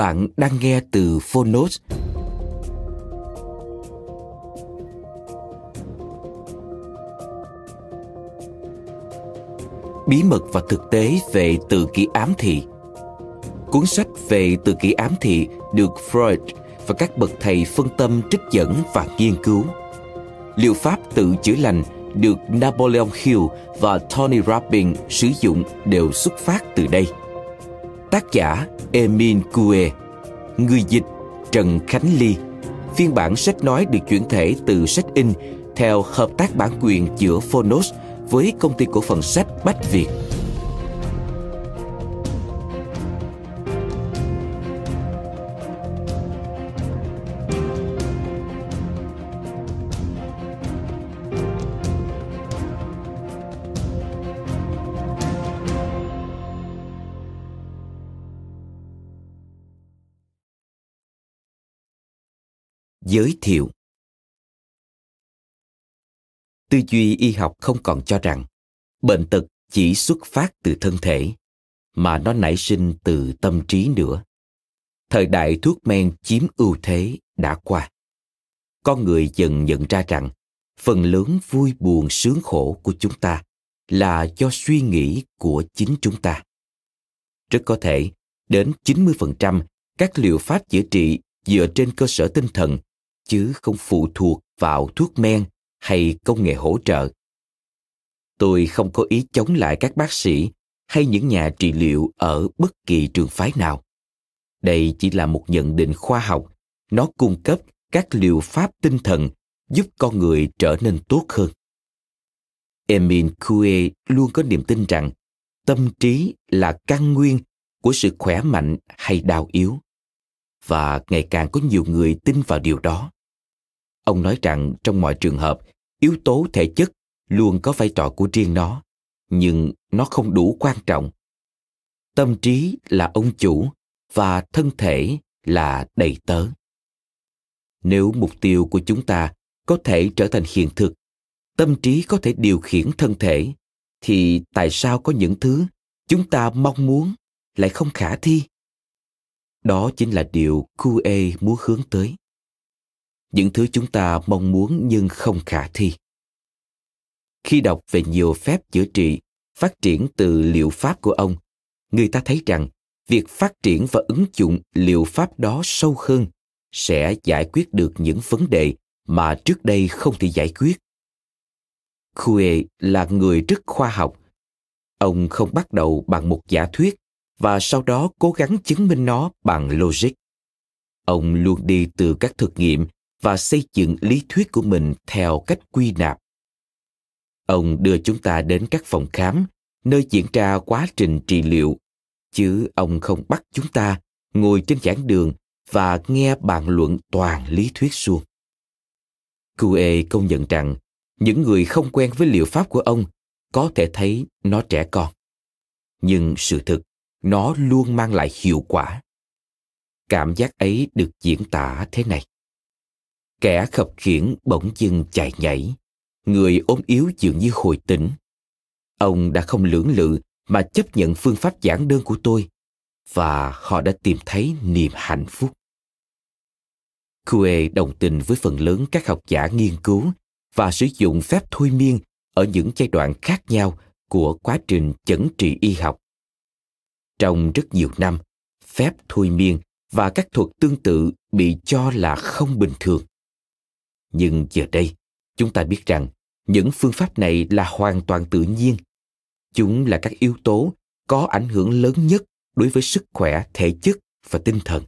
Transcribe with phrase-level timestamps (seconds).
[0.00, 1.78] Bạn đang nghe từ Phonos.
[10.08, 12.62] Bí mật và thực tế về tự kỷ ám thị
[13.66, 16.38] Cuốn sách về tự kỷ ám thị được Freud
[16.86, 19.64] và các bậc thầy phân tâm trích dẫn và nghiên cứu.
[20.56, 21.82] Liệu pháp tự chữa lành
[22.14, 23.40] được Napoleon Hill
[23.80, 27.06] và Tony Robbins sử dụng đều xuất phát từ đây.
[28.10, 29.90] Tác giả Emin Cue
[30.56, 31.04] Người dịch
[31.52, 32.36] Trần Khánh Ly
[32.96, 35.32] Phiên bản sách nói được chuyển thể từ sách in
[35.76, 37.92] theo hợp tác bản quyền giữa Phonos
[38.30, 40.06] với công ty cổ phần sách Bách Việt.
[63.10, 63.70] Giới thiệu
[66.68, 68.44] Tư duy y học không còn cho rằng
[69.02, 71.32] bệnh tật chỉ xuất phát từ thân thể,
[71.94, 74.24] mà nó nảy sinh từ tâm trí nữa.
[75.08, 77.90] Thời đại thuốc men chiếm ưu thế đã qua.
[78.84, 80.30] Con người dần nhận ra rằng
[80.80, 83.42] phần lớn vui buồn sướng khổ của chúng ta
[83.88, 86.42] là do suy nghĩ của chính chúng ta.
[87.50, 88.10] Rất có thể
[88.48, 89.62] đến 90%
[89.98, 92.78] các liệu pháp chữa trị dựa trên cơ sở tinh thần
[93.30, 95.44] chứ không phụ thuộc vào thuốc men
[95.78, 97.08] hay công nghệ hỗ trợ.
[98.38, 100.50] Tôi không có ý chống lại các bác sĩ
[100.86, 103.82] hay những nhà trị liệu ở bất kỳ trường phái nào.
[104.62, 106.52] Đây chỉ là một nhận định khoa học.
[106.90, 107.60] Nó cung cấp
[107.92, 109.28] các liệu pháp tinh thần
[109.70, 111.50] giúp con người trở nên tốt hơn.
[112.86, 115.10] Emil Kue luôn có niềm tin rằng
[115.66, 117.38] tâm trí là căn nguyên
[117.82, 119.78] của sự khỏe mạnh hay đau yếu.
[120.66, 123.10] Và ngày càng có nhiều người tin vào điều đó.
[124.10, 125.60] Ông nói rằng trong mọi trường hợp,
[126.00, 126.92] yếu tố thể chất
[127.28, 128.82] luôn có vai trò của riêng nó,
[129.28, 131.10] nhưng nó không đủ quan trọng.
[132.14, 133.68] Tâm trí là ông chủ
[134.12, 136.46] và thân thể là đầy tớ.
[137.84, 139.32] Nếu mục tiêu của chúng ta
[139.66, 140.92] có thể trở thành hiện thực,
[141.56, 143.52] tâm trí có thể điều khiển thân thể,
[144.00, 145.66] thì tại sao có những thứ
[146.08, 147.14] chúng ta mong muốn
[147.56, 148.42] lại không khả thi?
[149.64, 152.14] Đó chính là điều QA muốn hướng tới
[153.32, 155.92] những thứ chúng ta mong muốn nhưng không khả thi
[157.44, 159.20] khi đọc về nhiều phép chữa trị,
[159.58, 161.36] phát triển từ liệu pháp của ông,
[161.92, 162.68] người ta thấy rằng
[163.08, 166.26] việc phát triển và ứng dụng liệu pháp đó sâu hơn
[166.72, 168.74] sẽ giải quyết được những vấn đề
[169.06, 170.78] mà trước đây không thể giải quyết
[172.16, 174.16] Khue là người rất khoa học.
[174.98, 176.94] Ông không bắt đầu bằng một giả thuyết
[177.38, 180.10] và sau đó cố gắng chứng minh nó bằng logic.
[181.06, 182.86] Ông luôn đi từ các thực nghiệm
[183.20, 186.18] và xây dựng lý thuyết của mình theo cách quy nạp.
[187.46, 189.46] Ông đưa chúng ta đến các phòng khám,
[189.84, 191.76] nơi diễn ra quá trình trị liệu,
[192.32, 194.00] chứ ông không bắt chúng ta
[194.34, 195.32] ngồi trên giảng đường
[195.70, 198.22] và nghe bàn luận toàn lý thuyết suông.
[199.58, 200.74] Cue công nhận rằng,
[201.20, 203.04] những người không quen với liệu pháp của ông
[203.52, 205.12] có thể thấy nó trẻ con.
[206.02, 206.82] Nhưng sự thực,
[207.22, 209.02] nó luôn mang lại hiệu quả.
[210.08, 212.24] Cảm giác ấy được diễn tả thế này
[213.40, 215.74] kẻ khập khiễng bỗng dưng chạy nhảy
[216.26, 218.10] người ốm yếu dường như hồi tỉnh
[218.98, 222.48] ông đã không lưỡng lự mà chấp nhận phương pháp giảng đơn của tôi
[223.12, 225.50] và họ đã tìm thấy niềm hạnh phúc
[227.30, 230.12] Kue đồng tình với phần lớn các học giả nghiên cứu
[230.54, 231.98] và sử dụng phép thôi miên
[232.34, 233.78] ở những giai đoạn khác nhau
[234.08, 235.98] của quá trình chẩn trị y học.
[237.18, 238.18] Trong rất nhiều năm,
[238.66, 239.58] phép thôi miên
[239.92, 243.02] và các thuật tương tự bị cho là không bình thường.
[244.12, 244.94] Nhưng giờ đây,
[245.36, 246.08] chúng ta biết rằng
[246.46, 248.76] những phương pháp này là hoàn toàn tự nhiên.
[249.54, 250.74] Chúng là các yếu tố
[251.06, 252.22] có ảnh hưởng lớn nhất
[252.56, 253.98] đối với sức khỏe thể chất
[254.30, 254.84] và tinh thần.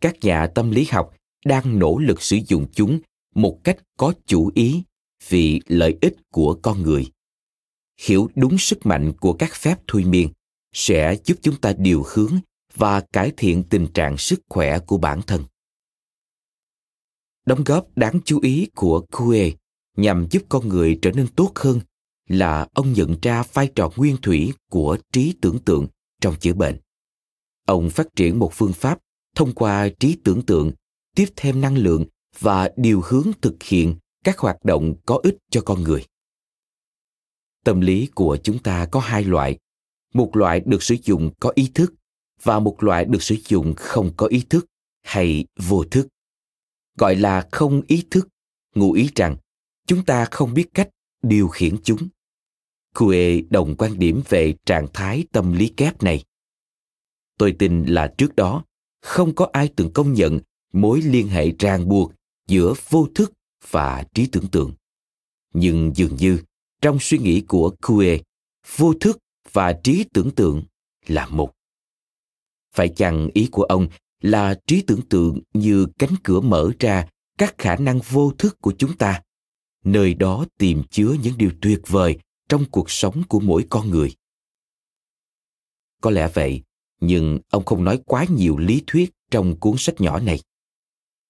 [0.00, 1.14] Các nhà tâm lý học
[1.44, 3.00] đang nỗ lực sử dụng chúng
[3.34, 4.82] một cách có chủ ý
[5.28, 7.06] vì lợi ích của con người.
[8.00, 10.28] Hiểu đúng sức mạnh của các phép thôi miên
[10.72, 12.38] sẽ giúp chúng ta điều hướng
[12.74, 15.44] và cải thiện tình trạng sức khỏe của bản thân.
[17.50, 19.50] Đóng góp đáng chú ý của Kue
[19.96, 21.80] nhằm giúp con người trở nên tốt hơn
[22.28, 25.86] là ông nhận ra vai trò nguyên thủy của trí tưởng tượng
[26.20, 26.76] trong chữa bệnh.
[27.66, 28.98] Ông phát triển một phương pháp
[29.36, 30.72] thông qua trí tưởng tượng,
[31.16, 32.04] tiếp thêm năng lượng
[32.38, 33.94] và điều hướng thực hiện
[34.24, 36.04] các hoạt động có ích cho con người.
[37.64, 39.58] Tâm lý của chúng ta có hai loại.
[40.14, 41.94] Một loại được sử dụng có ý thức
[42.42, 44.66] và một loại được sử dụng không có ý thức
[45.02, 46.08] hay vô thức.
[47.00, 48.28] Gọi là không ý thức,
[48.74, 49.36] ngụ ý rằng
[49.86, 50.88] chúng ta không biết cách
[51.22, 52.08] điều khiển chúng.
[52.94, 56.24] Kue đồng quan điểm về trạng thái tâm lý kép này.
[57.38, 58.64] Tôi tin là trước đó,
[59.00, 60.40] không có ai từng công nhận
[60.72, 62.12] mối liên hệ ràng buộc
[62.46, 63.32] giữa vô thức
[63.70, 64.72] và trí tưởng tượng.
[65.54, 66.38] Nhưng dường như,
[66.82, 68.18] trong suy nghĩ của Kue,
[68.76, 69.18] vô thức
[69.52, 70.62] và trí tưởng tượng
[71.06, 71.52] là một.
[72.72, 73.88] Phải chăng ý của ông
[74.20, 77.06] là trí tưởng tượng như cánh cửa mở ra
[77.38, 79.22] các khả năng vô thức của chúng ta,
[79.84, 82.18] nơi đó tìm chứa những điều tuyệt vời
[82.48, 84.14] trong cuộc sống của mỗi con người.
[86.00, 86.62] Có lẽ vậy,
[87.00, 90.40] nhưng ông không nói quá nhiều lý thuyết trong cuốn sách nhỏ này.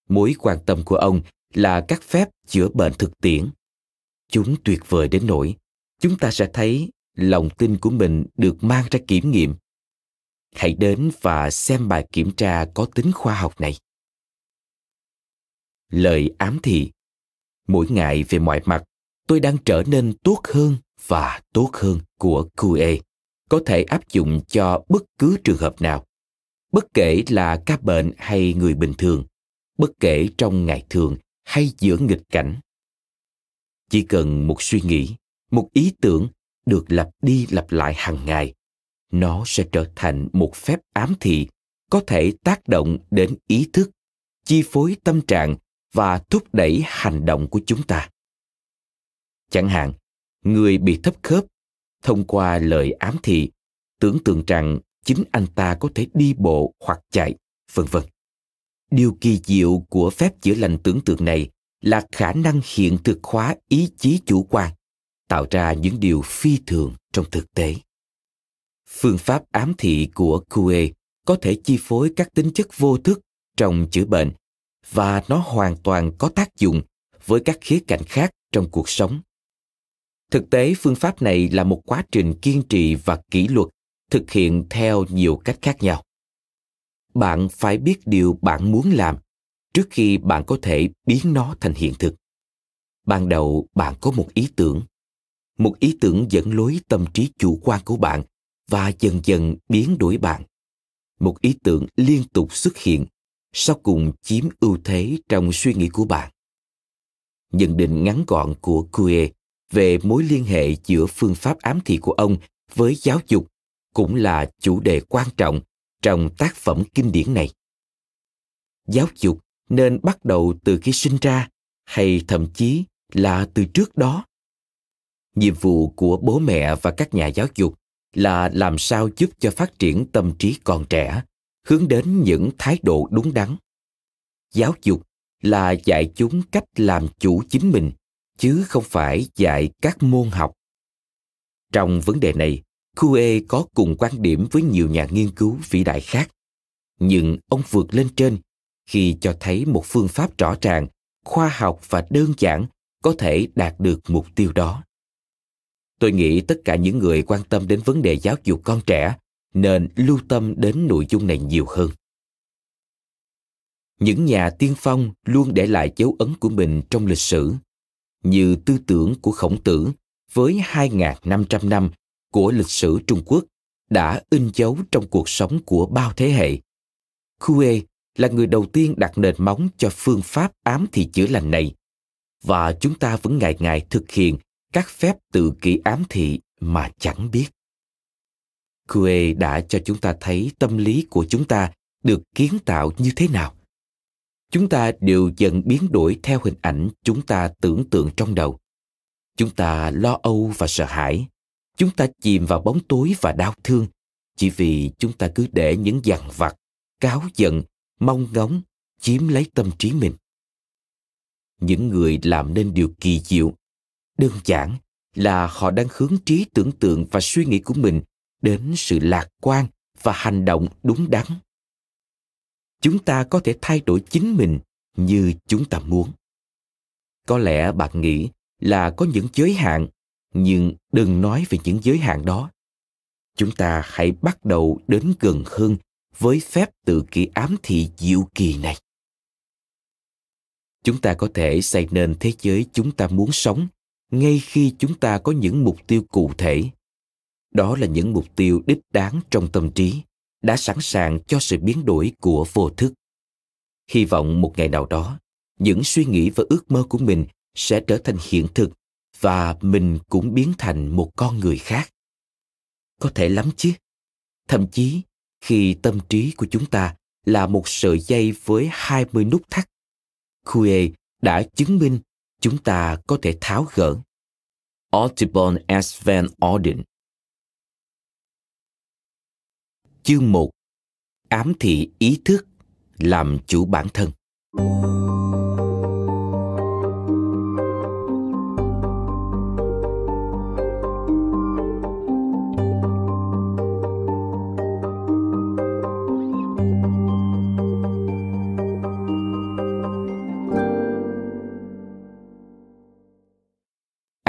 [0.08, 1.22] Mối quan tâm của ông
[1.54, 3.50] là các phép chữa bệnh thực tiễn.
[4.28, 5.56] Chúng tuyệt vời đến nỗi
[5.98, 9.54] chúng ta sẽ thấy lòng tin của mình được mang ra kiểm nghiệm.
[10.54, 13.76] Hãy đến và xem bài kiểm tra có tính khoa học này.
[15.90, 16.90] Lời ám thị.
[17.68, 18.84] Mỗi ngày về mọi mặt,
[19.26, 20.76] tôi đang trở nên tốt hơn
[21.06, 23.00] và tốt hơn của QE
[23.48, 26.04] có thể áp dụng cho bất cứ trường hợp nào.
[26.72, 29.24] Bất kể là ca bệnh hay người bình thường
[29.80, 32.60] bất kể trong ngày thường hay giữa nghịch cảnh.
[33.90, 35.14] Chỉ cần một suy nghĩ
[35.50, 36.28] một ý tưởng
[36.66, 38.54] được lặp đi lặp lại hàng ngày
[39.10, 41.48] nó sẽ trở thành một phép ám thị,
[41.90, 43.90] có thể tác động đến ý thức,
[44.44, 45.56] chi phối tâm trạng
[45.92, 48.08] và thúc đẩy hành động của chúng ta.
[49.50, 49.92] Chẳng hạn,
[50.44, 51.44] người bị thấp khớp,
[52.02, 53.50] thông qua lời ám thị,
[54.00, 57.34] tưởng tượng rằng chính anh ta có thể đi bộ hoặc chạy,
[57.74, 58.02] vân vân.
[58.90, 63.24] Điều kỳ diệu của phép chữa lành tưởng tượng này là khả năng hiện thực
[63.24, 64.72] hóa ý chí chủ quan,
[65.28, 67.74] tạo ra những điều phi thường trong thực tế
[68.90, 70.88] phương pháp ám thị của Kue
[71.26, 73.20] có thể chi phối các tính chất vô thức
[73.56, 74.32] trong chữa bệnh
[74.90, 76.82] và nó hoàn toàn có tác dụng
[77.26, 79.20] với các khía cạnh khác trong cuộc sống.
[80.30, 83.68] Thực tế, phương pháp này là một quá trình kiên trì và kỷ luật
[84.10, 86.02] thực hiện theo nhiều cách khác nhau.
[87.14, 89.16] Bạn phải biết điều bạn muốn làm
[89.74, 92.14] trước khi bạn có thể biến nó thành hiện thực.
[93.06, 94.82] Ban đầu, bạn có một ý tưởng.
[95.58, 98.22] Một ý tưởng dẫn lối tâm trí chủ quan của bạn
[98.70, 100.42] và dần dần biến đổi bạn.
[101.20, 103.06] Một ý tưởng liên tục xuất hiện,
[103.52, 106.30] sau cùng chiếm ưu thế trong suy nghĩ của bạn.
[107.52, 109.28] Nhận định ngắn gọn của Kue
[109.70, 112.36] về mối liên hệ giữa phương pháp ám thị của ông
[112.74, 113.46] với giáo dục
[113.94, 115.60] cũng là chủ đề quan trọng
[116.02, 117.50] trong tác phẩm kinh điển này.
[118.88, 121.48] Giáo dục nên bắt đầu từ khi sinh ra
[121.84, 124.24] hay thậm chí là từ trước đó?
[125.34, 127.79] Nhiệm vụ của bố mẹ và các nhà giáo dục
[128.14, 131.22] là làm sao giúp cho phát triển tâm trí con trẻ
[131.66, 133.56] hướng đến những thái độ đúng đắn.
[134.52, 135.06] Giáo dục
[135.42, 137.92] là dạy chúng cách làm chủ chính mình
[138.38, 140.52] chứ không phải dạy các môn học.
[141.72, 142.62] Trong vấn đề này
[142.96, 146.30] Kue có cùng quan điểm với nhiều nhà nghiên cứu vĩ đại khác,
[147.00, 148.38] nhưng ông vượt lên trên
[148.86, 150.86] khi cho thấy một phương pháp rõ ràng,
[151.24, 152.66] khoa học và đơn giản
[153.02, 154.82] có thể đạt được mục tiêu đó.
[156.00, 159.16] Tôi nghĩ tất cả những người quan tâm đến vấn đề giáo dục con trẻ
[159.54, 161.90] nên lưu tâm đến nội dung này nhiều hơn.
[163.98, 167.54] Những nhà tiên phong luôn để lại dấu ấn của mình trong lịch sử,
[168.22, 169.90] như tư tưởng của khổng tử
[170.32, 171.90] với 2.500 năm
[172.32, 173.44] của lịch sử Trung Quốc
[173.90, 176.58] đã in dấu trong cuộc sống của bao thế hệ.
[177.46, 177.80] Kue
[178.18, 181.74] là người đầu tiên đặt nền móng cho phương pháp ám thị chữa lành này
[182.44, 184.36] và chúng ta vẫn ngày ngày thực hiện
[184.72, 187.46] các phép tự kỷ ám thị mà chẳng biết.
[188.88, 191.72] Kue đã cho chúng ta thấy tâm lý của chúng ta
[192.02, 193.54] được kiến tạo như thế nào.
[194.50, 198.58] Chúng ta đều dần biến đổi theo hình ảnh chúng ta tưởng tượng trong đầu.
[199.36, 201.26] Chúng ta lo âu và sợ hãi.
[201.76, 203.86] Chúng ta chìm vào bóng tối và đau thương
[204.36, 206.56] chỉ vì chúng ta cứ để những dằn vặt,
[207.00, 207.62] cáo giận,
[208.00, 208.62] mong ngóng
[209.00, 210.14] chiếm lấy tâm trí mình.
[211.60, 213.54] Những người làm nên điều kỳ diệu,
[214.20, 214.76] đơn giản
[215.14, 218.00] là họ đang hướng trí tưởng tượng và suy nghĩ của mình
[218.42, 219.66] đến sự lạc quan
[220.02, 221.26] và hành động đúng đắn.
[222.80, 224.58] Chúng ta có thể thay đổi chính mình
[224.96, 226.12] như chúng ta muốn.
[227.26, 228.28] Có lẽ bạn nghĩ
[228.60, 229.88] là có những giới hạn,
[230.34, 232.50] nhưng đừng nói về những giới hạn đó.
[233.36, 235.76] Chúng ta hãy bắt đầu đến gần hơn
[236.18, 238.76] với phép tự kỷ ám thị diệu kỳ này.
[240.84, 243.68] Chúng ta có thể xây nên thế giới chúng ta muốn sống
[244.10, 246.64] ngay khi chúng ta có những mục tiêu cụ thể.
[247.54, 250.02] Đó là những mục tiêu đích đáng trong tâm trí,
[250.42, 252.92] đã sẵn sàng cho sự biến đổi của vô thức.
[253.90, 255.18] Hy vọng một ngày nào đó,
[255.58, 258.70] những suy nghĩ và ước mơ của mình sẽ trở thành hiện thực
[259.20, 261.90] và mình cũng biến thành một con người khác.
[263.00, 263.72] Có thể lắm chứ?
[264.48, 265.02] Thậm chí,
[265.40, 269.68] khi tâm trí của chúng ta là một sợi dây với 20 nút thắt.
[270.46, 270.88] Kue
[271.22, 271.98] đã chứng minh
[272.40, 273.96] chúng ta có thể tháo gỡ.
[274.90, 276.04] Audubon S.
[276.04, 276.82] Van Orden
[280.02, 280.50] Chương 1
[281.28, 282.46] Ám thị ý thức,
[282.98, 284.10] làm chủ bản thân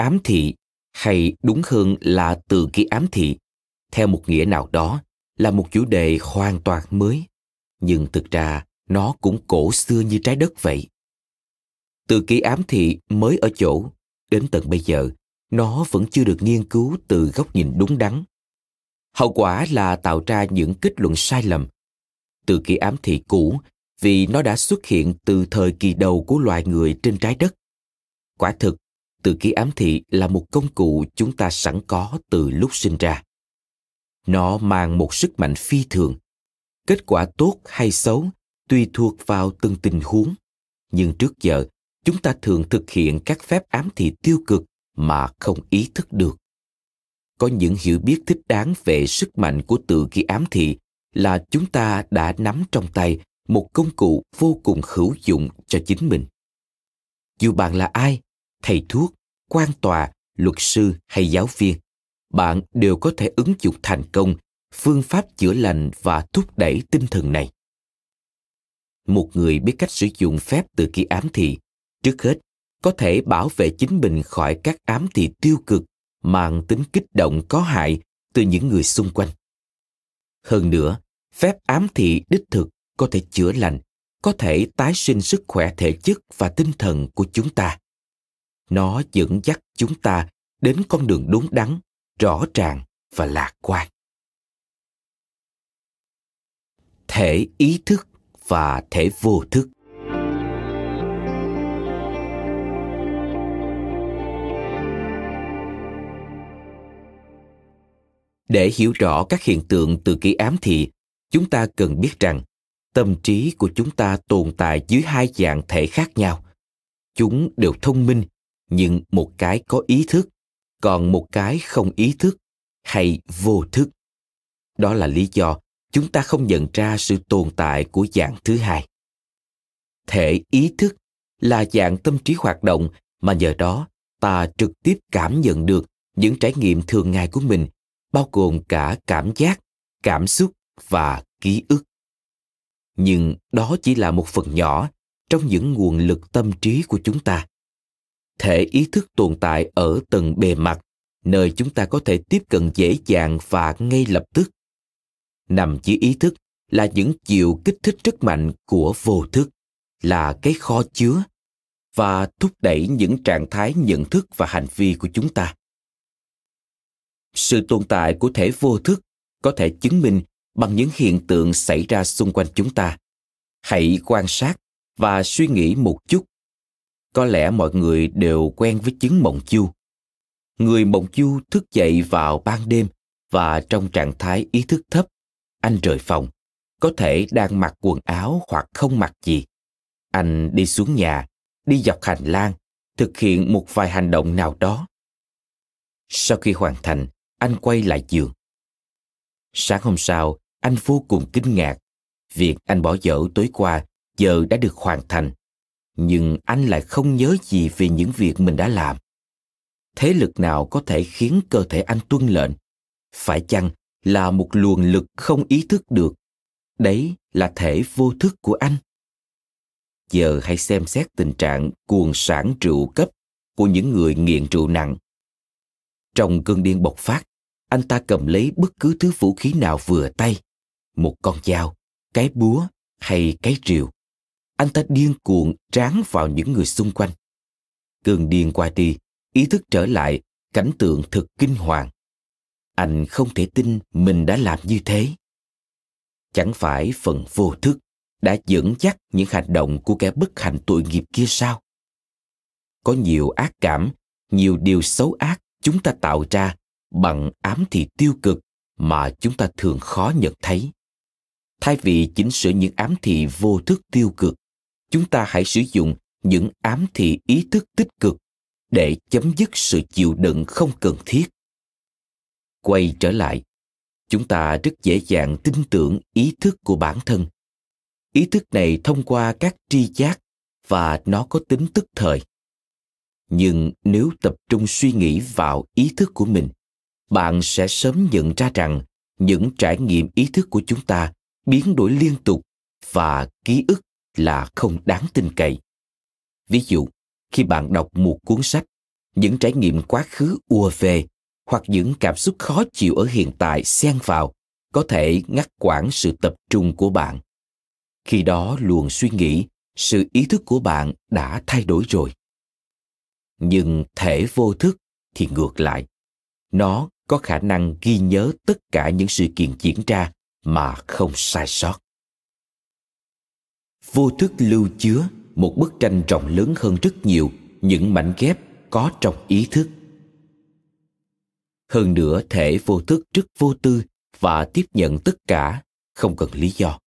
[0.01, 0.53] ám thị
[0.93, 3.37] hay đúng hơn là từ ký ám thị,
[3.91, 5.01] theo một nghĩa nào đó
[5.37, 7.23] là một chủ đề hoàn toàn mới,
[7.79, 10.87] nhưng thực ra nó cũng cổ xưa như trái đất vậy.
[12.07, 13.85] Từ ký ám thị mới ở chỗ,
[14.31, 15.09] đến tận bây giờ,
[15.51, 18.23] nó vẫn chưa được nghiên cứu từ góc nhìn đúng đắn.
[19.13, 21.67] Hậu quả là tạo ra những kết luận sai lầm.
[22.45, 23.59] Từ ký ám thị cũ,
[24.01, 27.55] vì nó đã xuất hiện từ thời kỳ đầu của loài người trên trái đất.
[28.37, 28.77] Quả thực
[29.23, 32.97] từ ký ám thị là một công cụ chúng ta sẵn có từ lúc sinh
[32.97, 33.23] ra.
[34.27, 36.15] Nó mang một sức mạnh phi thường.
[36.87, 38.29] Kết quả tốt hay xấu
[38.69, 40.33] tùy thuộc vào từng tình huống.
[40.91, 41.65] Nhưng trước giờ,
[42.05, 44.63] chúng ta thường thực hiện các phép ám thị tiêu cực
[44.97, 46.37] mà không ý thức được.
[47.37, 50.77] Có những hiểu biết thích đáng về sức mạnh của tự ký ám thị
[51.13, 55.79] là chúng ta đã nắm trong tay một công cụ vô cùng hữu dụng cho
[55.85, 56.25] chính mình.
[57.39, 58.19] Dù bạn là ai
[58.61, 59.13] thầy thuốc,
[59.49, 61.77] quan tòa, luật sư hay giáo viên.
[62.33, 64.35] Bạn đều có thể ứng dụng thành công
[64.73, 67.49] phương pháp chữa lành và thúc đẩy tinh thần này.
[69.07, 71.57] Một người biết cách sử dụng phép từ ký ám thị,
[72.03, 72.39] trước hết,
[72.83, 75.83] có thể bảo vệ chính mình khỏi các ám thị tiêu cực
[76.23, 77.99] mang tính kích động có hại
[78.33, 79.29] từ những người xung quanh.
[80.43, 80.99] Hơn nữa,
[81.35, 83.79] phép ám thị đích thực có thể chữa lành,
[84.21, 87.77] có thể tái sinh sức khỏe thể chất và tinh thần của chúng ta
[88.71, 90.27] nó dẫn dắt chúng ta
[90.61, 91.79] đến con đường đúng đắn,
[92.19, 92.83] rõ ràng
[93.15, 93.87] và lạc quan.
[97.07, 98.07] Thể ý thức
[98.47, 99.69] và thể vô thức.
[108.49, 110.89] Để hiểu rõ các hiện tượng từ ký ám thị
[111.29, 112.41] chúng ta cần biết rằng,
[112.93, 116.43] tâm trí của chúng ta tồn tại dưới hai dạng thể khác nhau.
[117.15, 118.23] Chúng đều thông minh
[118.71, 120.29] nhưng một cái có ý thức,
[120.81, 122.37] còn một cái không ý thức
[122.83, 123.89] hay vô thức.
[124.77, 125.59] Đó là lý do
[125.91, 128.87] chúng ta không nhận ra sự tồn tại của dạng thứ hai.
[130.07, 130.95] Thể ý thức
[131.39, 132.89] là dạng tâm trí hoạt động
[133.21, 133.87] mà nhờ đó
[134.19, 135.85] ta trực tiếp cảm nhận được
[136.15, 137.67] những trải nghiệm thường ngày của mình,
[138.11, 139.59] bao gồm cả cảm giác,
[140.03, 140.51] cảm xúc
[140.89, 141.83] và ký ức.
[142.97, 144.89] Nhưng đó chỉ là một phần nhỏ
[145.29, 147.47] trong những nguồn lực tâm trí của chúng ta
[148.41, 150.79] thể ý thức tồn tại ở tầng bề mặt,
[151.25, 154.49] nơi chúng ta có thể tiếp cận dễ dàng và ngay lập tức.
[155.49, 156.33] Nằm dưới ý thức
[156.71, 159.49] là những chiều kích thích rất mạnh của vô thức,
[160.01, 161.23] là cái kho chứa,
[161.95, 165.55] và thúc đẩy những trạng thái nhận thức và hành vi của chúng ta.
[167.33, 169.01] Sự tồn tại của thể vô thức
[169.43, 170.21] có thể chứng minh
[170.55, 172.97] bằng những hiện tượng xảy ra xung quanh chúng ta.
[173.61, 174.55] Hãy quan sát
[174.97, 176.25] và suy nghĩ một chút
[177.13, 179.69] có lẽ mọi người đều quen với chứng mộng chu
[180.61, 182.87] người mộng chu thức dậy vào ban đêm
[183.31, 185.05] và trong trạng thái ý thức thấp,
[185.61, 186.27] anh rời phòng,
[186.79, 189.45] có thể đang mặc quần áo hoặc không mặc gì.
[190.11, 191.27] Anh đi xuống nhà,
[191.65, 192.53] đi dọc hành lang,
[192.97, 194.87] thực hiện một vài hành động nào đó.
[196.09, 198.31] Sau khi hoàn thành, anh quay lại giường.
[199.53, 201.77] Sáng hôm sau, anh vô cùng kinh ngạc.
[202.33, 203.85] Việc anh bỏ dở tối qua
[204.17, 205.31] giờ đã được hoàn thành
[206.07, 208.97] nhưng anh lại không nhớ gì về những việc mình đã làm.
[209.95, 212.51] Thế lực nào có thể khiến cơ thể anh tuân lệnh?
[213.15, 213.69] Phải chăng
[214.03, 216.13] là một luồng lực không ý thức được?
[216.79, 218.75] Đấy là thể vô thức của anh.
[220.11, 223.09] Giờ hãy xem xét tình trạng cuồng sản rượu cấp
[223.55, 224.95] của những người nghiện rượu nặng.
[226.15, 227.23] Trong cơn điên bộc phát,
[227.69, 230.39] anh ta cầm lấy bất cứ thứ vũ khí nào vừa tay.
[230.95, 231.75] Một con dao,
[232.13, 232.67] cái búa
[232.99, 233.89] hay cái rìu
[234.61, 237.09] anh ta điên cuồng tráng vào những người xung quanh.
[238.03, 238.97] Cơn điên qua đi,
[239.33, 240.21] ý thức trở lại,
[240.53, 241.89] cảnh tượng thật kinh hoàng.
[242.75, 245.07] Anh không thể tin mình đã làm như thế.
[246.33, 247.77] Chẳng phải phần vô thức
[248.21, 251.61] đã dẫn dắt những hành động của kẻ bất hạnh tội nghiệp kia sao?
[252.83, 253.91] Có nhiều ác cảm,
[254.31, 256.55] nhiều điều xấu ác chúng ta tạo ra
[256.91, 258.39] bằng ám thị tiêu cực
[258.77, 260.71] mà chúng ta thường khó nhận thấy.
[261.61, 264.35] Thay vì chỉnh sửa những ám thị vô thức tiêu cực
[264.91, 268.17] chúng ta hãy sử dụng những ám thị ý thức tích cực
[268.71, 271.25] để chấm dứt sự chịu đựng không cần thiết.
[272.61, 273.43] Quay trở lại,
[274.09, 277.25] chúng ta rất dễ dàng tin tưởng ý thức của bản thân.
[278.13, 280.19] Ý thức này thông qua các tri giác
[280.67, 282.21] và nó có tính tức thời.
[283.29, 286.49] Nhưng nếu tập trung suy nghĩ vào ý thức của mình,
[287.09, 288.81] bạn sẽ sớm nhận ra rằng
[289.19, 291.13] những trải nghiệm ý thức của chúng ta
[291.45, 292.41] biến đổi liên tục
[292.91, 293.81] và ký ức
[294.17, 295.59] là không đáng tin cậy.
[296.49, 296.87] Ví dụ,
[297.31, 298.63] khi bạn đọc một cuốn sách,
[299.15, 301.05] những trải nghiệm quá khứ ùa về
[301.45, 304.33] hoặc những cảm xúc khó chịu ở hiện tại xen vào
[304.73, 307.19] có thể ngắt quãng sự tập trung của bạn.
[308.05, 309.45] Khi đó luồng suy nghĩ,
[309.75, 312.13] sự ý thức của bạn đã thay đổi rồi.
[313.39, 314.77] Nhưng thể vô thức
[315.15, 315.85] thì ngược lại.
[316.51, 320.11] Nó có khả năng ghi nhớ tất cả những sự kiện diễn ra
[320.45, 321.79] mà không sai sót
[323.93, 328.39] vô thức lưu chứa, một bức tranh rộng lớn hơn rất nhiều, những mảnh ghép
[328.69, 329.69] có trong ý thức.
[331.71, 333.83] Hơn nữa, thể vô thức rất vô tư
[334.19, 335.61] và tiếp nhận tất cả,
[335.95, 336.79] không cần lý do.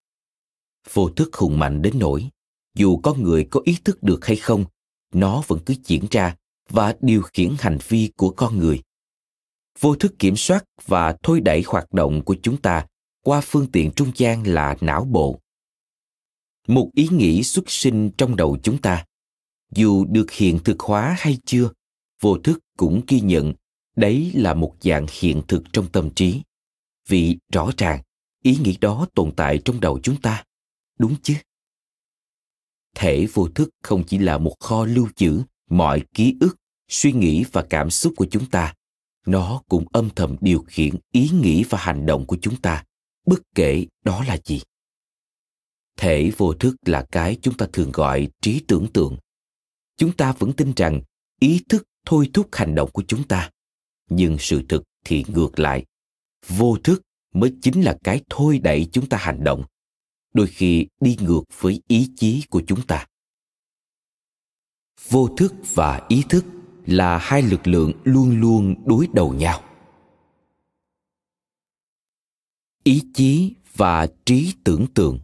[0.93, 2.29] Vô thức hùng mạnh đến nỗi,
[2.75, 4.65] dù con người có ý thức được hay không,
[5.15, 6.37] nó vẫn cứ diễn ra
[6.69, 8.83] và điều khiển hành vi của con người.
[9.81, 12.87] Vô thức kiểm soát và thôi đẩy hoạt động của chúng ta
[13.25, 15.41] qua phương tiện trung gian là não bộ
[16.69, 19.05] một ý nghĩ xuất sinh trong đầu chúng ta.
[19.75, 21.71] Dù được hiện thực hóa hay chưa,
[22.21, 23.53] vô thức cũng ghi nhận
[23.97, 26.43] đấy là một dạng hiện thực trong tâm trí.
[27.09, 28.03] Vì rõ ràng,
[28.43, 30.45] ý nghĩ đó tồn tại trong đầu chúng ta,
[30.99, 31.35] đúng chứ?
[32.95, 36.57] Thể vô thức không chỉ là một kho lưu trữ mọi ký ức,
[36.89, 38.75] suy nghĩ và cảm xúc của chúng ta,
[39.27, 42.85] nó cũng âm thầm điều khiển ý nghĩ và hành động của chúng ta.
[43.27, 44.61] Bất kể đó là gì
[45.97, 49.17] thể vô thức là cái chúng ta thường gọi trí tưởng tượng.
[49.97, 51.01] Chúng ta vẫn tin rằng
[51.41, 53.51] ý thức thôi thúc hành động của chúng ta.
[54.11, 55.85] Nhưng sự thực thì ngược lại.
[56.49, 57.03] Vô thức
[57.35, 59.65] mới chính là cái thôi đẩy chúng ta hành động.
[60.35, 63.07] Đôi khi đi ngược với ý chí của chúng ta.
[65.09, 66.45] Vô thức và ý thức
[66.87, 69.63] là hai lực lượng luôn luôn đối đầu nhau.
[72.85, 75.19] Ý chí và trí tưởng tượng.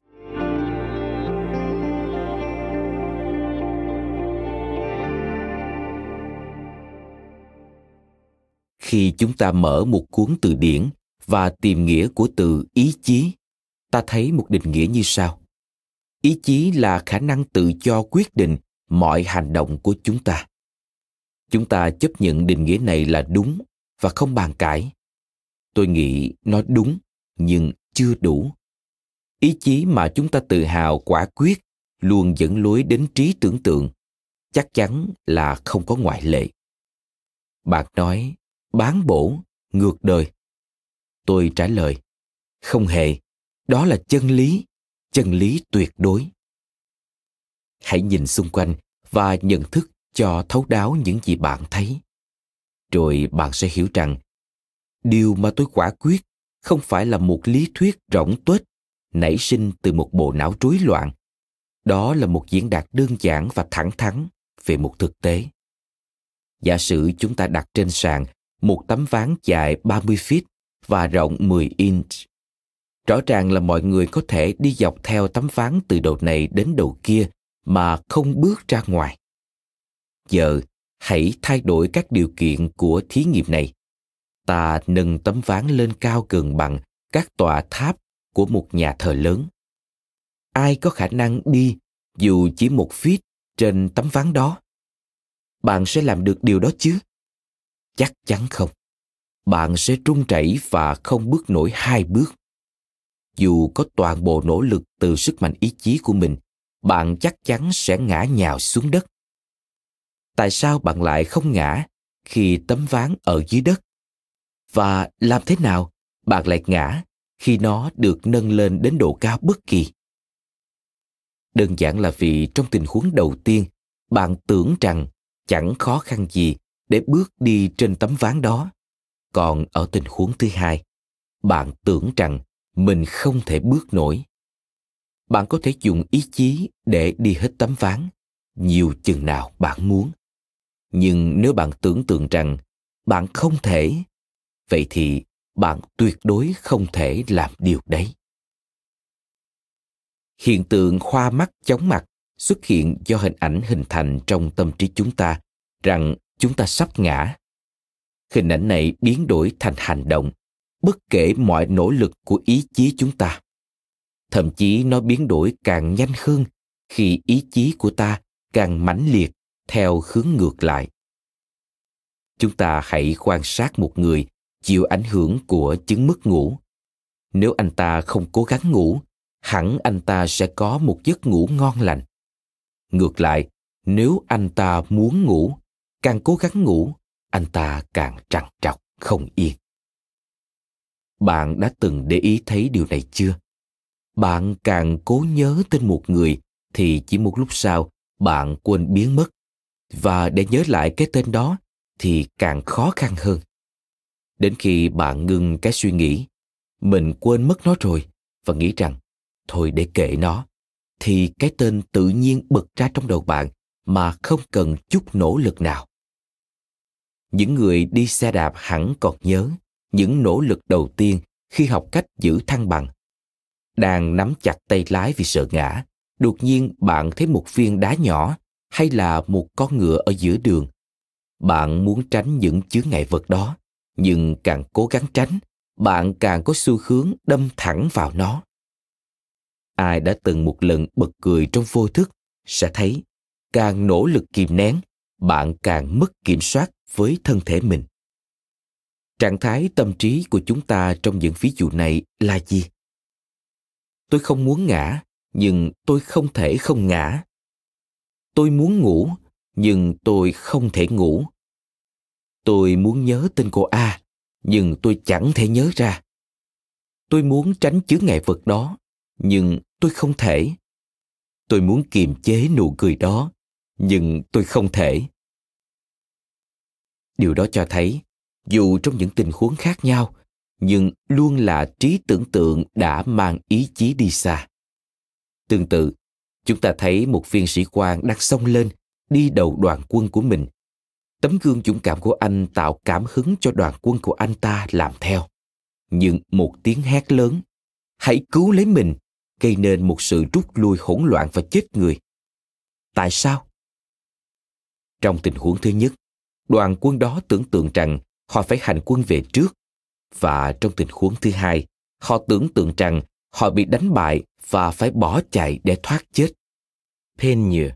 [8.91, 10.91] Khi chúng ta mở một cuốn từ điển
[11.27, 13.33] và tìm nghĩa của từ ý chí,
[13.91, 15.41] ta thấy một định nghĩa như sau.
[16.23, 18.57] Ý chí là khả năng tự do quyết định
[18.89, 20.47] mọi hành động của chúng ta.
[21.51, 23.59] Chúng ta chấp nhận định nghĩa này là đúng
[24.01, 24.91] và không bàn cãi.
[25.75, 26.99] Tôi nghĩ nó đúng,
[27.39, 28.51] nhưng chưa đủ.
[29.41, 31.61] Ý chí mà chúng ta tự hào, quả quyết,
[32.01, 33.91] luôn dẫn lối đến trí tưởng tượng,
[34.53, 36.49] chắc chắn là không có ngoại lệ.
[37.65, 38.35] Bạn nói
[38.73, 39.41] bán bổ
[39.73, 40.31] ngược đời.
[41.27, 41.97] Tôi trả lời,
[42.63, 43.17] không hề,
[43.69, 44.65] đó là chân lý
[45.13, 46.27] chân lý tuyệt đối.
[47.83, 48.75] Hãy nhìn xung quanh
[49.11, 52.01] và nhận thức cho thấu đáo những gì bạn thấy.
[52.93, 54.17] Rồi bạn sẽ hiểu rằng,
[55.05, 56.23] điều mà tôi quả quyết
[56.63, 58.63] không phải là một lý thuyết rỗng tuếch,
[59.15, 61.13] nảy sinh từ một bộ não rối loạn.
[61.85, 64.29] Đó là một diễn đạt đơn giản và thẳng thắn
[64.65, 65.45] về một thực tế.
[66.63, 68.27] Giả sử chúng ta đặt trên sàn
[68.61, 70.43] một tấm ván dài 30 feet
[70.87, 72.11] và rộng 10 inch.
[73.07, 76.49] Rõ ràng là mọi người có thể đi dọc theo tấm ván từ đầu này
[76.53, 77.29] đến đầu kia
[77.67, 79.19] mà không bước ra ngoài.
[80.29, 80.61] Giờ,
[80.99, 83.73] hãy thay đổi các điều kiện của thí nghiệm này.
[84.47, 86.79] Ta nâng tấm ván lên cao gần bằng
[87.13, 87.97] các tòa tháp
[88.35, 89.47] của một nhà thờ lớn.
[90.53, 91.77] Ai có khả năng đi
[92.19, 93.19] dù chỉ một feet
[93.57, 94.61] trên tấm ván đó?
[95.63, 96.99] Bạn sẽ làm được điều đó chứ?
[98.01, 98.71] Chắc chắn không.
[99.47, 102.35] Bạn sẽ trung chảy và không bước nổi hai bước.
[103.37, 106.37] Dù có toàn bộ nỗ lực từ sức mạnh ý chí của mình,
[106.83, 109.07] bạn chắc chắn sẽ ngã nhào xuống đất.
[110.37, 111.87] Tại sao bạn lại không ngã
[112.25, 113.81] khi tấm ván ở dưới đất?
[114.73, 115.91] Và làm thế nào
[116.27, 117.03] bạn lại ngã
[117.39, 119.93] khi nó được nâng lên đến độ cao bất kỳ?
[121.55, 123.65] Đơn giản là vì trong tình huống đầu tiên,
[124.11, 125.07] bạn tưởng rằng
[125.47, 126.57] chẳng khó khăn gì
[126.91, 128.71] để bước đi trên tấm ván đó.
[129.33, 130.83] Còn ở tình huống thứ hai,
[131.43, 132.39] bạn tưởng rằng
[132.77, 134.25] mình không thể bước nổi.
[135.29, 138.09] Bạn có thể dùng ý chí để đi hết tấm ván,
[138.55, 140.11] nhiều chừng nào bạn muốn.
[140.93, 142.57] Nhưng nếu bạn tưởng tượng rằng
[143.07, 143.95] bạn không thể,
[144.71, 145.25] vậy thì
[145.55, 148.15] bạn tuyệt đối không thể làm điều đấy.
[150.41, 152.05] Hiện tượng khoa mắt chóng mặt
[152.39, 155.41] xuất hiện do hình ảnh hình thành trong tâm trí chúng ta
[155.83, 157.37] rằng chúng ta sắp ngã.
[158.35, 160.31] Hình ảnh này biến đổi thành hành động,
[160.83, 163.41] bất kể mọi nỗ lực của ý chí chúng ta.
[164.31, 166.45] Thậm chí nó biến đổi càng nhanh hơn
[166.89, 168.21] khi ý chí của ta
[168.53, 169.31] càng mãnh liệt
[169.69, 170.89] theo hướng ngược lại.
[172.39, 174.27] Chúng ta hãy quan sát một người
[174.63, 176.57] chịu ảnh hưởng của chứng mất ngủ.
[177.33, 179.01] Nếu anh ta không cố gắng ngủ,
[179.41, 182.03] hẳn anh ta sẽ có một giấc ngủ ngon lành.
[182.93, 183.49] Ngược lại,
[183.87, 185.57] nếu anh ta muốn ngủ,
[186.03, 186.95] càng cố gắng ngủ,
[187.31, 189.53] anh ta càng trằn trọc, không yên.
[191.21, 193.35] Bạn đã từng để ý thấy điều này chưa?
[194.17, 196.41] Bạn càng cố nhớ tên một người
[196.75, 199.31] thì chỉ một lúc sau bạn quên biến mất.
[199.93, 201.59] Và để nhớ lại cái tên đó
[201.99, 203.41] thì càng khó khăn hơn.
[204.39, 206.27] Đến khi bạn ngừng cái suy nghĩ,
[206.81, 208.09] mình quên mất nó rồi
[208.45, 208.97] và nghĩ rằng
[209.49, 210.47] thôi để kệ nó,
[211.01, 213.49] thì cái tên tự nhiên bật ra trong đầu bạn
[213.85, 215.87] mà không cần chút nỗ lực nào.
[217.31, 219.51] Những người đi xe đạp hẳn còn nhớ
[219.93, 222.89] những nỗ lực đầu tiên khi học cách giữ thăng bằng.
[223.77, 225.85] Đang nắm chặt tay lái vì sợ ngã,
[226.19, 228.37] đột nhiên bạn thấy một viên đá nhỏ
[228.71, 230.67] hay là một con ngựa ở giữa đường.
[231.41, 233.57] Bạn muốn tránh những chướng ngại vật đó,
[233.97, 235.39] nhưng càng cố gắng tránh,
[235.77, 238.43] bạn càng có xu hướng đâm thẳng vào nó.
[239.77, 242.11] Ai đã từng một lần bật cười trong vô thức
[242.47, 243.03] sẽ thấy
[243.53, 244.81] càng nỗ lực kìm nén,
[245.21, 247.85] bạn càng mất kiểm soát với thân thể mình.
[249.19, 252.65] Trạng thái tâm trí của chúng ta trong những ví dụ này là gì?
[254.11, 257.25] Tôi không muốn ngã, nhưng tôi không thể không ngã.
[258.35, 259.09] Tôi muốn ngủ,
[259.57, 261.25] nhưng tôi không thể ngủ.
[262.45, 264.01] Tôi muốn nhớ tên cô a,
[264.43, 266.03] nhưng tôi chẳng thể nhớ ra.
[267.09, 268.79] Tôi muốn tránh chướng ngại vật đó,
[269.19, 270.51] nhưng tôi không thể.
[271.49, 273.33] Tôi muốn kiềm chế nụ cười đó,
[273.79, 275.03] nhưng tôi không thể
[277.21, 278.01] điều đó cho thấy,
[278.47, 280.15] dù trong những tình huống khác nhau,
[280.61, 284.49] nhưng luôn là trí tưởng tượng đã mang ý chí đi xa.
[285.49, 285.93] Tương tự,
[286.45, 288.69] chúng ta thấy một viên sĩ quan đang xông lên,
[289.11, 290.47] đi đầu đoàn quân của mình.
[291.21, 294.67] Tấm gương dũng cảm của anh tạo cảm hứng cho đoàn quân của anh ta
[294.71, 295.27] làm theo.
[295.91, 297.41] Nhưng một tiếng hét lớn,
[297.99, 298.95] hãy cứu lấy mình!
[299.41, 301.99] gây nên một sự rút lui hỗn loạn và chết người.
[302.95, 303.47] Tại sao?
[305.01, 305.93] Trong tình huống thứ nhất
[306.51, 307.99] đoàn quân đó tưởng tượng rằng
[308.31, 309.55] họ phải hành quân về trước.
[310.19, 311.67] Và trong tình huống thứ hai
[312.01, 313.01] họ tưởng tượng rằng
[313.35, 316.29] họ bị đánh bại và phải bỏ chạy để thoát chết.
[317.19, 317.71] Peigne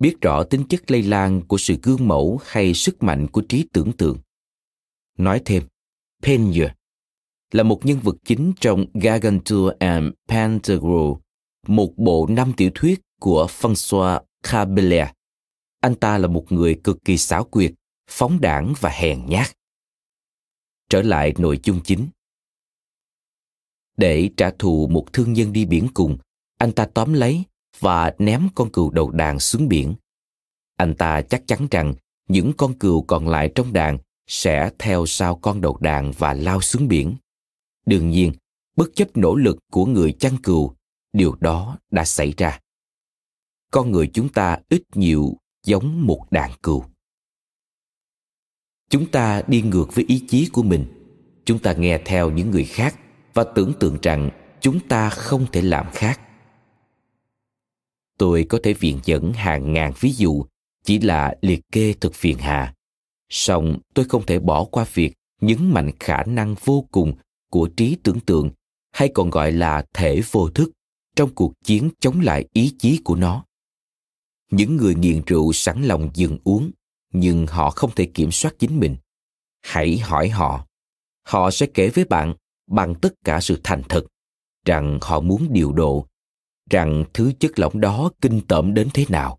[0.00, 3.64] biết rõ tính chất lây lan của sự gương mẫu hay sức mạnh của trí
[3.72, 4.18] tưởng tượng.
[5.18, 5.62] Nói thêm
[6.22, 6.74] Peigne
[7.52, 11.12] là một nhân vật chính trong Gargantua and Pantagruel,
[11.66, 15.08] một bộ năm tiểu thuyết của François Rabelais.
[15.80, 17.72] Anh ta là một người cực kỳ xảo quyệt,
[18.08, 19.46] phóng đảng và hèn nhát.
[20.90, 22.08] Trở lại nội dung chính.
[23.96, 26.18] Để trả thù một thương nhân đi biển cùng,
[26.58, 27.42] anh ta tóm lấy
[27.78, 29.94] và ném con cừu đầu đàn xuống biển.
[30.76, 31.94] Anh ta chắc chắn rằng
[32.28, 36.60] những con cừu còn lại trong đàn sẽ theo sau con đầu đàn và lao
[36.60, 37.16] xuống biển.
[37.86, 38.32] Đương nhiên,
[38.76, 40.74] bất chấp nỗ lực của người chăn cừu,
[41.12, 42.60] điều đó đã xảy ra.
[43.70, 46.84] con người chúng ta ít nhiều giống một đàn cừu
[48.88, 50.84] chúng ta đi ngược với ý chí của mình.
[51.44, 52.98] Chúng ta nghe theo những người khác
[53.34, 56.20] và tưởng tượng rằng chúng ta không thể làm khác.
[58.18, 60.44] Tôi có thể viện dẫn hàng ngàn ví dụ,
[60.84, 62.74] chỉ là liệt kê thực phiền hà.
[63.28, 67.14] Song tôi không thể bỏ qua việc nhấn mạnh khả năng vô cùng
[67.50, 68.50] của trí tưởng tượng,
[68.92, 70.70] hay còn gọi là thể vô thức,
[71.16, 73.44] trong cuộc chiến chống lại ý chí của nó.
[74.50, 76.70] Những người nghiện rượu sẵn lòng dừng uống
[77.12, 78.96] nhưng họ không thể kiểm soát chính mình.
[79.62, 80.66] Hãy hỏi họ.
[81.22, 82.34] Họ sẽ kể với bạn
[82.66, 84.06] bằng tất cả sự thành thật
[84.64, 86.06] rằng họ muốn điều độ,
[86.70, 89.38] rằng thứ chất lỏng đó kinh tởm đến thế nào.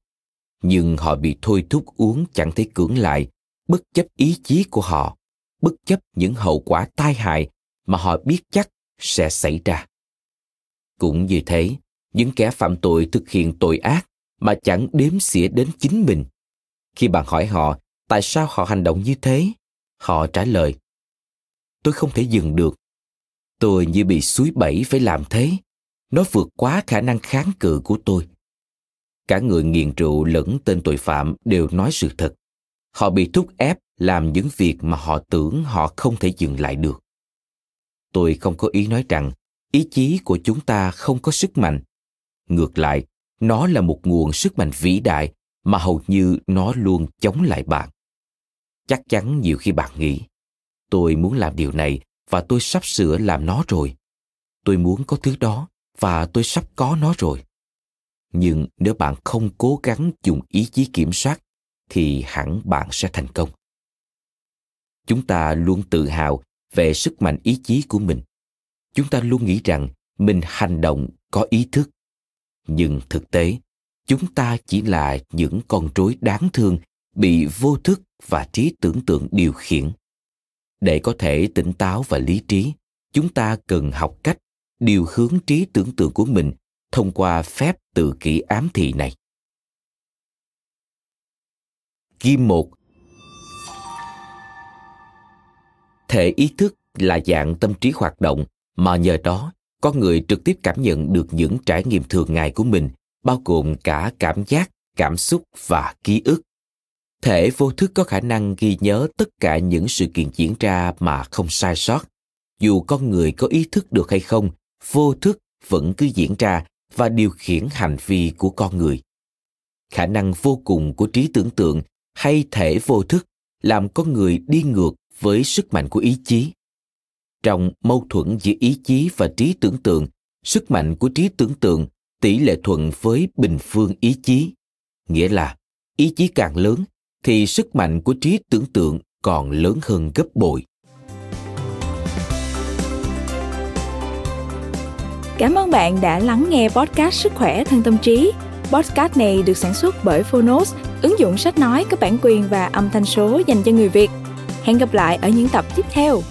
[0.63, 3.27] Nhưng họ bị thôi thúc uống chẳng thể cưỡng lại
[3.67, 5.17] bất chấp ý chí của họ,
[5.61, 7.49] bất chấp những hậu quả tai hại
[7.85, 9.85] mà họ biết chắc sẽ xảy ra.
[10.99, 11.75] Cũng như thế,
[12.13, 14.05] những kẻ phạm tội thực hiện tội ác
[14.39, 16.25] mà chẳng đếm xỉa đến chính mình
[16.95, 19.47] khi bạn hỏi họ, tại sao họ hành động như thế?
[19.97, 20.75] Họ trả lời,
[21.83, 22.75] tôi không thể dừng được.
[23.59, 25.51] Tôi như bị suối bẫy phải làm thế.
[26.11, 28.27] Nó vượt quá khả năng kháng cự của tôi.
[29.27, 32.33] Cả người nghiện rượu lẫn tên tội phạm đều nói sự thật.
[32.91, 36.75] Họ bị thúc ép làm những việc mà họ tưởng họ không thể dừng lại
[36.75, 36.99] được.
[38.13, 39.31] Tôi không có ý nói rằng
[39.71, 41.81] ý chí của chúng ta không có sức mạnh.
[42.47, 43.05] Ngược lại,
[43.39, 47.63] nó là một nguồn sức mạnh vĩ đại mà hầu như nó luôn chống lại
[47.63, 47.89] bạn.
[48.87, 50.21] Chắc chắn nhiều khi bạn nghĩ,
[50.89, 53.95] tôi muốn làm điều này và tôi sắp sửa làm nó rồi.
[54.65, 55.67] Tôi muốn có thứ đó
[55.99, 57.43] và tôi sắp có nó rồi.
[58.33, 61.39] Nhưng nếu bạn không cố gắng dùng ý chí kiểm soát,
[61.89, 63.49] thì hẳn bạn sẽ thành công.
[65.07, 66.43] Chúng ta luôn tự hào
[66.73, 68.21] về sức mạnh ý chí của mình.
[68.93, 71.89] Chúng ta luôn nghĩ rằng mình hành động có ý thức.
[72.67, 73.57] Nhưng thực tế
[74.09, 76.77] chúng ta chỉ là những con rối đáng thương,
[77.15, 79.91] bị vô thức và trí tưởng tượng điều khiển.
[80.81, 82.73] Để có thể tỉnh táo và lý trí,
[83.13, 84.37] chúng ta cần học cách
[84.79, 86.51] điều hướng trí tưởng tượng của mình
[86.91, 89.15] thông qua phép tự kỷ ám thị này.
[92.19, 92.69] Kim một.
[96.07, 98.45] Thể ý thức là dạng tâm trí hoạt động
[98.75, 102.51] mà nhờ đó, con người trực tiếp cảm nhận được những trải nghiệm thường ngày
[102.51, 102.89] của mình
[103.23, 106.41] bao gồm cả cảm giác, cảm xúc và ký ức.
[107.21, 110.93] Thể vô thức có khả năng ghi nhớ tất cả những sự kiện diễn ra
[110.99, 112.05] mà không sai sót.
[112.59, 114.49] Dù con người có ý thức được hay không,
[114.91, 119.01] vô thức vẫn cứ diễn ra và điều khiển hành vi của con người.
[119.93, 121.81] Khả năng vô cùng của trí tưởng tượng
[122.13, 123.25] hay thể vô thức
[123.61, 126.51] làm con người đi ngược với sức mạnh của ý chí.
[127.43, 130.07] Trong mâu thuẫn giữa ý chí và trí tưởng tượng,
[130.43, 131.87] sức mạnh của trí tưởng tượng
[132.21, 134.53] tỷ lệ thuận với bình phương ý chí
[135.09, 135.55] nghĩa là
[135.97, 136.83] ý chí càng lớn
[137.25, 140.65] thì sức mạnh của trí tưởng tượng còn lớn hơn gấp bội
[145.37, 148.31] Cảm ơn bạn đã lắng nghe podcast Sức khỏe thân tâm trí.
[148.71, 152.65] Podcast này được sản xuất bởi Phonos, ứng dụng sách nói có bản quyền và
[152.65, 154.09] âm thanh số dành cho người Việt.
[154.63, 156.21] Hẹn gặp lại ở những tập tiếp theo.